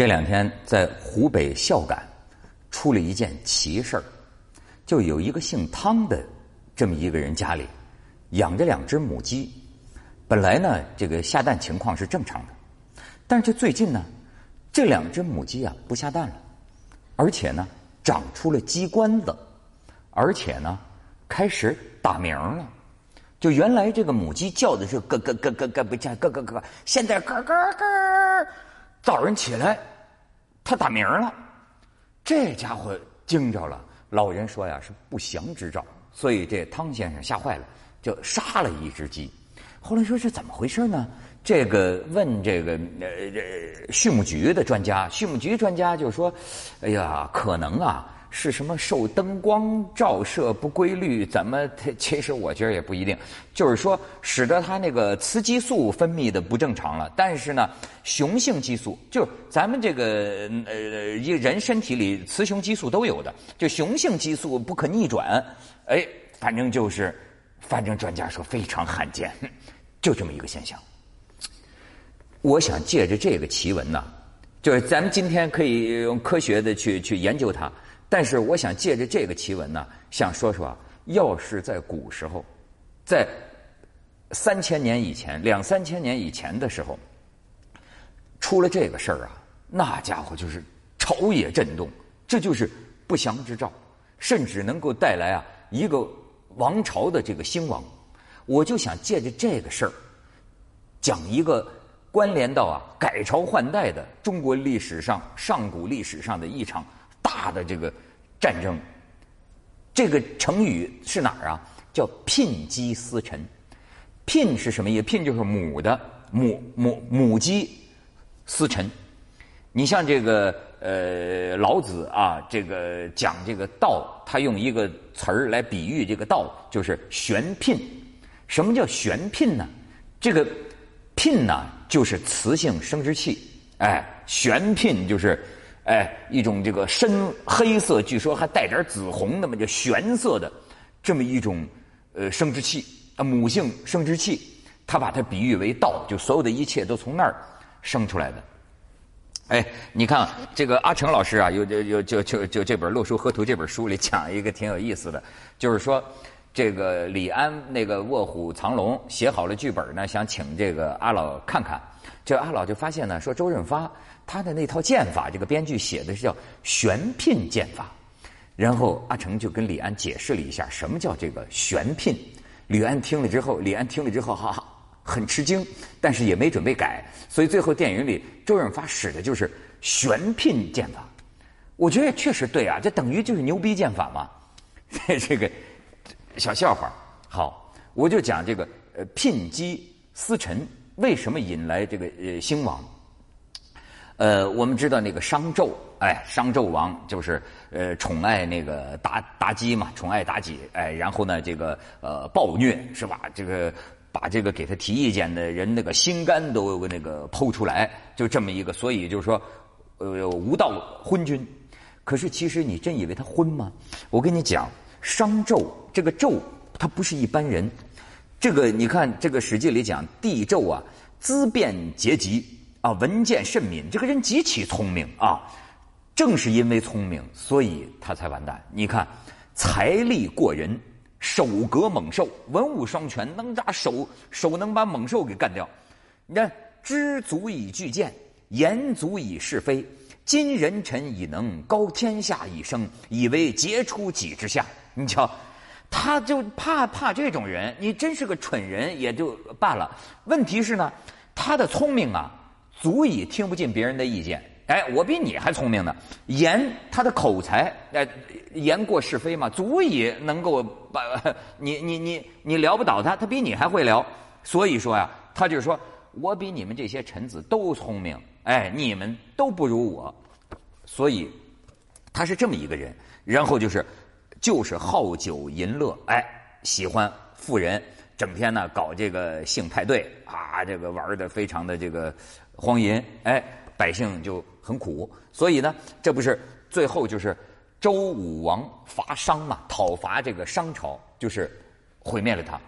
[0.00, 2.02] 这两天在湖北孝感
[2.70, 4.04] 出了一件奇事儿，
[4.86, 6.24] 就有一个姓汤的
[6.74, 7.66] 这么一个人家里
[8.30, 9.52] 养着两只母鸡，
[10.26, 14.02] 本来呢这个下蛋情况是正常的，但是就最近呢
[14.72, 16.34] 这两只母鸡啊不下蛋了，
[17.16, 17.68] 而且呢
[18.02, 19.36] 长出了鸡冠子，
[20.12, 20.78] 而且呢
[21.28, 22.66] 开始打鸣了。
[23.38, 28.46] 就原来这个母鸡叫的是咯咯咯咯咯不叫咯咯咯，现在咯咯咯。
[29.02, 29.78] 早上起来，
[30.62, 31.32] 他打鸣了，
[32.24, 33.84] 这家伙惊着了。
[34.10, 37.64] 老人说呀是不祥之兆，所以这汤先生吓坏了，
[38.02, 39.30] 就杀了一只鸡。
[39.80, 41.08] 后来说是怎么回事呢？
[41.42, 46.32] 这个问这个呃畜牧局的专家，畜牧局专家就说
[46.82, 51.26] ：“哎呀，可能啊。”是什么受灯光照射不规律？
[51.26, 51.68] 怎么？
[51.98, 53.16] 其实我觉得也不一定。
[53.52, 57.12] 就是说，使得它那个雌激素分泌的不正常了。
[57.16, 57.68] 但是呢，
[58.04, 65.44] 雄性激素就咱们这个呃一人身体里雌雄激素都有的，就雄性激素不可逆转。
[65.86, 66.06] 哎，
[66.38, 67.12] 反正就是，
[67.58, 69.32] 反正专家说非常罕见，
[70.00, 70.78] 就这么一个现象。
[72.42, 74.04] 我想借着这个奇闻呢，
[74.62, 77.70] 就是咱们今天可以用科学的去去研究它。
[78.10, 82.44] 但是我想借着这个奇闻呢，想说说，要是在古时候，
[83.04, 83.24] 在
[84.32, 86.98] 三千年以前、两三千年以前的时候，
[88.40, 90.60] 出了这个事儿啊，那家伙就是
[90.98, 91.88] 朝野震动，
[92.26, 92.68] 这就是
[93.06, 93.72] 不祥之兆，
[94.18, 96.04] 甚至能够带来啊一个
[96.56, 97.80] 王朝的这个兴亡。
[98.44, 99.92] 我就想借着这个事儿，
[101.00, 101.64] 讲一个
[102.10, 106.84] 关联到啊改朝换代的中国历史上上古历史上的一场。
[107.40, 107.90] 大的这个
[108.38, 108.78] 战争，
[109.94, 111.60] 这个成语是哪儿啊？
[111.90, 113.42] 叫牝鸡司晨。
[114.26, 115.02] 牝是什么意思？
[115.02, 115.98] 牝就是母的
[116.30, 117.78] 母母母鸡
[118.44, 118.90] 司晨。
[119.72, 127.80] 你像这个呃老子啊，这个讲这个道，他用一个词儿来比喻这个道，就是玄牝。
[128.48, 129.66] 什么叫玄牝呢？
[130.20, 130.46] 这个
[131.16, 133.38] 牝呢，就是雌性生殖器。
[133.78, 135.42] 哎，玄牝就是。
[135.90, 140.48] 哎，一种这个深黑色，据说还带点紫红的嘛，叫玄色的，
[141.02, 141.66] 这么一种
[142.14, 142.84] 呃生殖器
[143.16, 144.40] 啊，母性生殖器，
[144.86, 147.34] 他把它比喻为道，就所有的一切都从那儿
[147.82, 148.36] 生出来的。
[149.48, 155.20] 哎，你看这个阿成老师啊，有有有就就就这本《洛书河图》这本书里讲一个挺有意思的，
[155.58, 156.00] 就是说
[156.54, 161.80] 这个李安那个《卧虎藏龙》写好了剧本呢，想请这个阿老看看，
[162.24, 163.90] 这阿老就发现呢，说周润发。
[164.26, 167.90] 他的那套剑法，这个编剧写的是叫玄牝剑法，
[168.54, 172.14] 然后阿成就跟李安解释了一下什么叫这个玄牝。
[172.68, 174.64] 李安听了之后，李安听了之后，哈哈，
[175.02, 175.66] 很吃惊，
[176.00, 179.50] 但是也没准备改，所以最后电影里周润发使的就是
[179.80, 181.04] 玄牝剑法。
[181.74, 184.30] 我觉得确实对啊，这等于就是牛逼剑法嘛。
[185.18, 185.50] 这个
[186.36, 186.92] 小笑话，
[187.28, 190.64] 好，我就讲这个呃牝鸡司晨
[191.00, 192.84] 为什么引来这个呃兴亡。
[194.16, 203.22] 呃，我们知道那个商纣，哎，商纣王就是呃宠爱那个妲妲己嘛，宠爱妲己，哎，然后呢，这个呃暴虐是吧？
[203.34, 203.72] 这个
[204.12, 209.40] 把这个给他提意见的人那个心肝都那个剖出来，就这么一个，所以就是说，
[209.96, 211.46] 呃，无道昏君。
[212.04, 213.72] 可是其实你真以为他昏吗？
[214.10, 214.68] 我跟你讲，
[215.00, 216.38] 商纣这个纣
[216.78, 217.70] 他不是一般人，
[218.40, 220.82] 这个你看这个史记里讲帝纣啊，
[221.20, 222.44] 资变结疾。
[222.82, 225.38] 啊，文见甚敏，这个人极其聪明啊！
[226.14, 228.58] 正是因为聪明，所以他才完蛋。
[228.72, 229.06] 你看，
[229.54, 230.80] 财力过人，
[231.18, 235.68] 手格猛兽，文武双全，能扎手手能把猛兽给干掉。
[236.26, 236.50] 你看，
[236.82, 238.10] 知足以拒谏，
[238.48, 239.84] 言足以是非。
[240.24, 244.64] 今人臣以能高天下以生，以为杰出己之下。
[244.94, 245.30] 你瞧，
[245.90, 247.74] 他就怕怕这种人。
[247.78, 249.90] 你真是个蠢人也就罢了，
[250.24, 250.90] 问题是呢，
[251.34, 252.30] 他的聪明啊。
[252.80, 255.94] 足以听不进别人的意见，哎，我比你还聪明呢。
[256.28, 258.08] 言他的口才，哎，
[258.54, 261.02] 言过是非嘛，足以能够把
[261.60, 264.02] 你你你你聊不倒他，他比你还会聊。
[264.42, 265.78] 所以说呀，他就说
[266.12, 270.14] 我比你们这些臣子都聪明，哎，你们都不如我。
[270.86, 271.30] 所以
[272.14, 272.96] 他是这么一个人，
[273.26, 273.84] 然后就是
[274.40, 276.24] 就是好酒淫乐，哎，
[276.62, 277.82] 喜欢富人，
[278.16, 282.14] 整天呢搞这个性派对啊，这个玩的非常的这个。
[282.62, 283.42] 荒淫，哎，
[283.74, 286.38] 百姓就很苦，所以呢，这不是
[286.68, 287.34] 最后就是
[287.80, 291.50] 周武王伐商嘛，讨伐这个商朝，就是
[292.00, 292.60] 毁灭了他。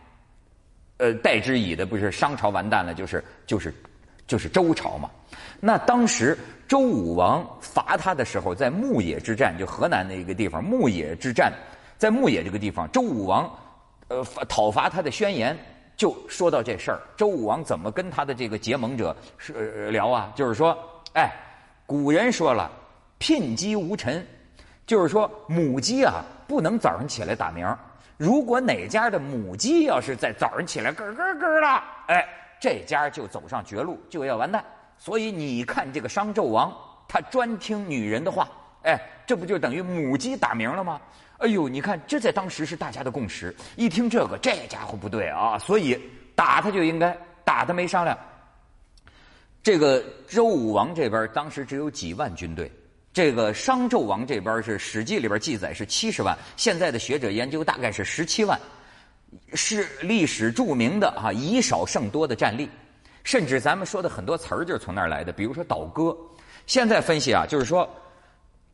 [0.96, 3.74] 呃，代之以的不是商朝完蛋了，就是就是
[4.32, 5.10] 就是周朝嘛。
[5.60, 11.52] 那当时周武王伐他的时候，在牧野之战，就河南那个地方，牧野之战，
[11.98, 13.54] 在牧野这个地方，周武王
[14.08, 15.54] 呃讨伐他的宣言
[15.98, 16.98] 就说到这事儿。
[17.14, 20.32] 周武王怎么跟他的这个结盟者是聊啊？
[20.34, 20.74] 就是说，
[21.12, 21.30] 哎，
[21.84, 22.70] 古人说了，
[23.18, 24.26] 聘鸡无晨，
[24.86, 27.68] 就是说母鸡啊不能早上起来打鸣。
[28.16, 32.24] 如果哪家的母鸡要是在早上起来咯咯咯了，哎，
[32.62, 34.64] 这家就走上绝路，就要完蛋。
[34.96, 36.72] 所以你看这个商纣王，
[37.08, 38.48] 他专听女人的话，
[38.84, 41.00] 哎，这不就等于母鸡打鸣了吗？
[41.38, 43.52] 哎呦，你看这在当时是大家的共识。
[43.74, 46.00] 一听这个，这家伙不对啊，所以
[46.36, 48.16] 打他就应该打他没商量。
[49.60, 52.70] 这个周武王这边当时只有几万军队，
[53.12, 58.56] 这个商纣王这边是《史记》里边记载是七十万，现在的学者研究大概是十七万，
[59.54, 62.68] 是历史著名的啊以少胜多的战例。
[63.24, 66.16] 甚至咱们说的很多词儿就是从那儿来的，比如说倒戈。
[66.66, 67.88] 现在分析啊，就是说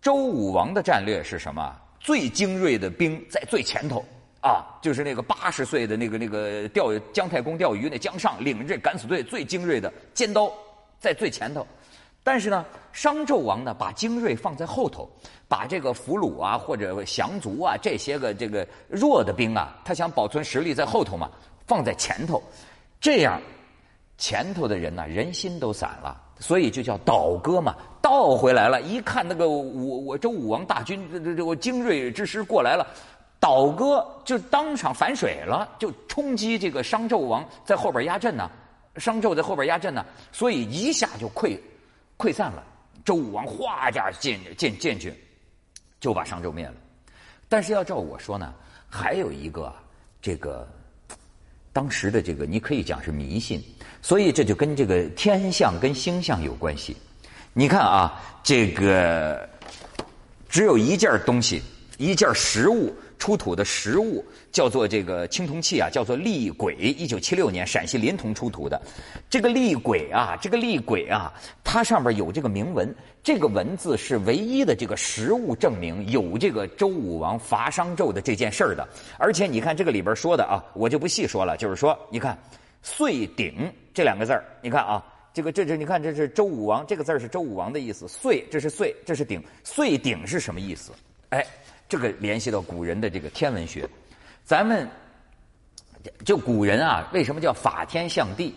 [0.00, 1.76] 周武王的战略是什么？
[2.00, 4.02] 最精锐的兵在最前头
[4.40, 10.50] 啊，就是那个八十岁的那个那个钓姜太公钓鱼那姜尚领着这敢死队最精锐的尖刀
[10.98, 11.66] 在最前头。
[12.28, 15.08] 但是呢，商纣王呢把精锐放在后头，
[15.48, 21.30] 把这个俘虏啊或者降卒啊这些个这个弱的兵啊，他想保存实力在后头嘛，
[21.66, 22.42] 放在前头，
[23.00, 23.40] 这样。
[24.18, 28.82] 前头的人呢，人心都散了，所以就叫倒戈嘛，倒回来了。
[28.82, 32.86] 一看那个我我周武王大军，这这这我精锐之师过来了，
[33.40, 38.50] 倒戈就当场反水了，就冲击这个商纣王在后边压阵呢，
[38.96, 41.56] 商纣在后边压阵呢，所以一下就溃
[42.18, 42.62] 溃散了。
[43.04, 45.14] 周武王哗家进进进去，
[45.98, 46.74] 就把商纣灭了。
[47.48, 48.52] 但是要照我说呢，
[48.86, 49.74] 还有一个
[50.20, 50.68] 这个。
[51.70, 53.62] 当时的这个你可以讲是迷信，
[54.02, 56.96] 所以这就跟这个天象跟星象有关系。
[57.52, 59.48] 你看啊，这个
[60.48, 61.62] 只有一件东西，
[61.98, 62.92] 一件实物。
[63.18, 66.74] 出土的实物叫做这个青铜器啊，叫做厉鬼。
[66.76, 68.80] 一九七六年陕西临潼出土的
[69.28, 71.32] 这个厉鬼啊，这个厉鬼啊，
[71.64, 78.88] 它上边有这个铭文，这个文字是唯一的这个实物证明有这个周武王伐商纣的这件事儿的。
[79.18, 82.38] 而且你看这个里边说的啊，我就不细说了，就是说你看
[82.82, 85.04] “岁鼎”这两个字儿，你看啊，
[85.34, 90.92] 这个这这你看这是周武王这个字儿是周武王的意思，“岁”这是“岁”，这是“鼎”，“岁鼎”是什么意思？
[91.30, 91.44] 哎。
[91.88, 93.88] 这个联系到古人的这个天文学，
[94.44, 94.86] 咱们
[96.24, 98.54] 就古人啊，为什么叫法天象地？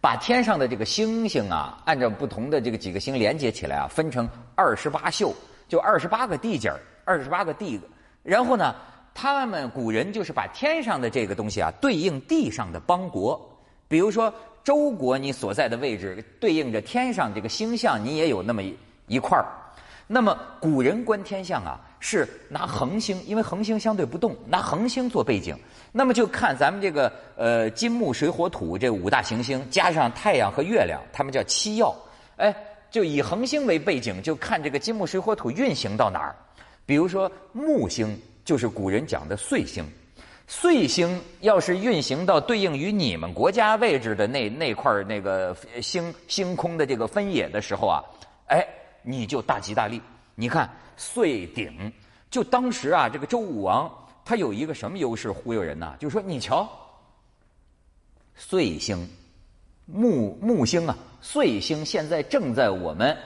[0.00, 5.34] 把天上的这个星星啊，按照不同的这个几个星连接起来啊，分成二十八宿，
[5.66, 6.70] 就二十八个地界
[7.06, 7.80] 二十八个地。
[8.22, 8.74] 然后呢，
[9.14, 13.40] 他们古人就是把天上的这个东西啊，对应地上的邦国。
[13.88, 14.32] 比如说
[14.62, 18.62] 周国，你所在的位置对应着天上这个星象，你也有那么
[19.06, 19.46] 一块儿。
[20.06, 25.56] 那么古人观天象啊，是拿恒星，因为恒星相对不动，拿恒星做背景。
[25.92, 31.94] 那么就看咱们这个呃金木水火土这五大行星，加上太阳和月亮，他们叫七曜。
[32.36, 32.54] 哎，
[32.90, 36.36] 就以恒星为背景，就看这个金木水火土运行到哪儿。
[36.84, 39.82] 比如说木星就是古人讲的岁星，
[40.46, 48.04] 岁星要是运行到对应于你们国家位置的那那块那个星星空的这个分野的时候啊，
[48.48, 48.62] 哎。
[49.04, 50.02] 你就大吉大利。
[50.34, 51.92] 你看岁鼎，
[52.28, 53.88] 就当时啊，这个周武王
[54.24, 55.94] 他有一个什么优势忽悠人呢？
[56.00, 56.68] 就是说，你瞧，
[58.34, 59.08] 岁星
[59.86, 63.16] 木木星啊，岁星现在正在我们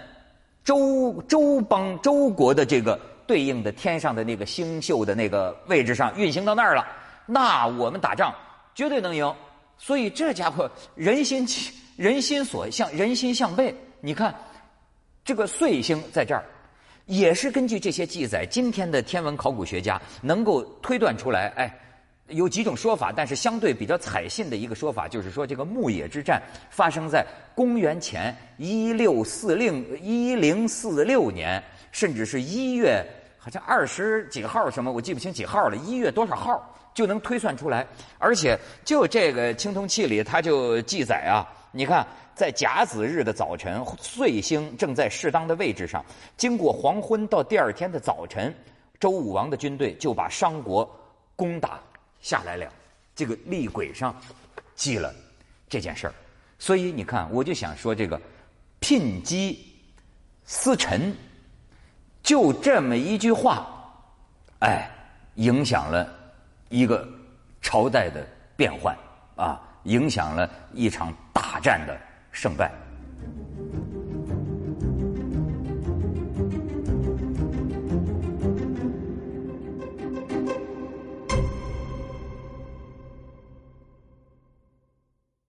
[0.62, 6.86] 周周邦周国的这个对应的天上的那个星宿的那个位置上运行到那儿了，
[7.24, 8.34] 那我们打仗
[8.74, 9.34] 绝对能赢。
[9.78, 11.46] 所以这家伙人心
[11.96, 13.74] 人心所向，人心向背。
[14.02, 14.34] 你看。
[15.28, 16.42] 这个岁星在这儿，
[17.04, 21.48] 也是根据这些记载，今天的天文考古学家能够推断出来。
[21.48, 21.78] 哎，
[22.28, 33.04] 有几种说法，但是相对比较采信的一个说法，就是说这个牧野之战发生在公元前一六四零一零四六年，甚至是一月
[33.36, 37.86] 好像二十几号什么，我记不清几号了，一月多少号就能推算出来。
[38.16, 42.06] 而且就这个青铜器里，它就记载啊，你看。
[42.38, 46.04] 在甲子日的早晨，岁星正在适当的位置上。
[46.36, 48.54] 经过黄昏到第二天的早晨，
[49.00, 50.88] 周武王的军队就把商国
[51.34, 51.80] 攻打
[52.20, 52.72] 下来了。
[53.12, 54.14] 这个厉鬼上
[54.76, 55.12] 记了
[55.68, 56.14] 这件事儿，
[56.60, 58.20] 所以你看，我就想说这个
[58.78, 59.58] 聘鸡
[60.44, 61.12] 司晨，
[62.22, 63.66] 就这么一句话，
[64.60, 64.88] 哎，
[65.34, 66.08] 影响了
[66.68, 67.04] 一个
[67.60, 68.24] 朝代的
[68.56, 68.96] 变换
[69.34, 72.08] 啊，影响了一场大战的。
[72.38, 72.87] 胜败。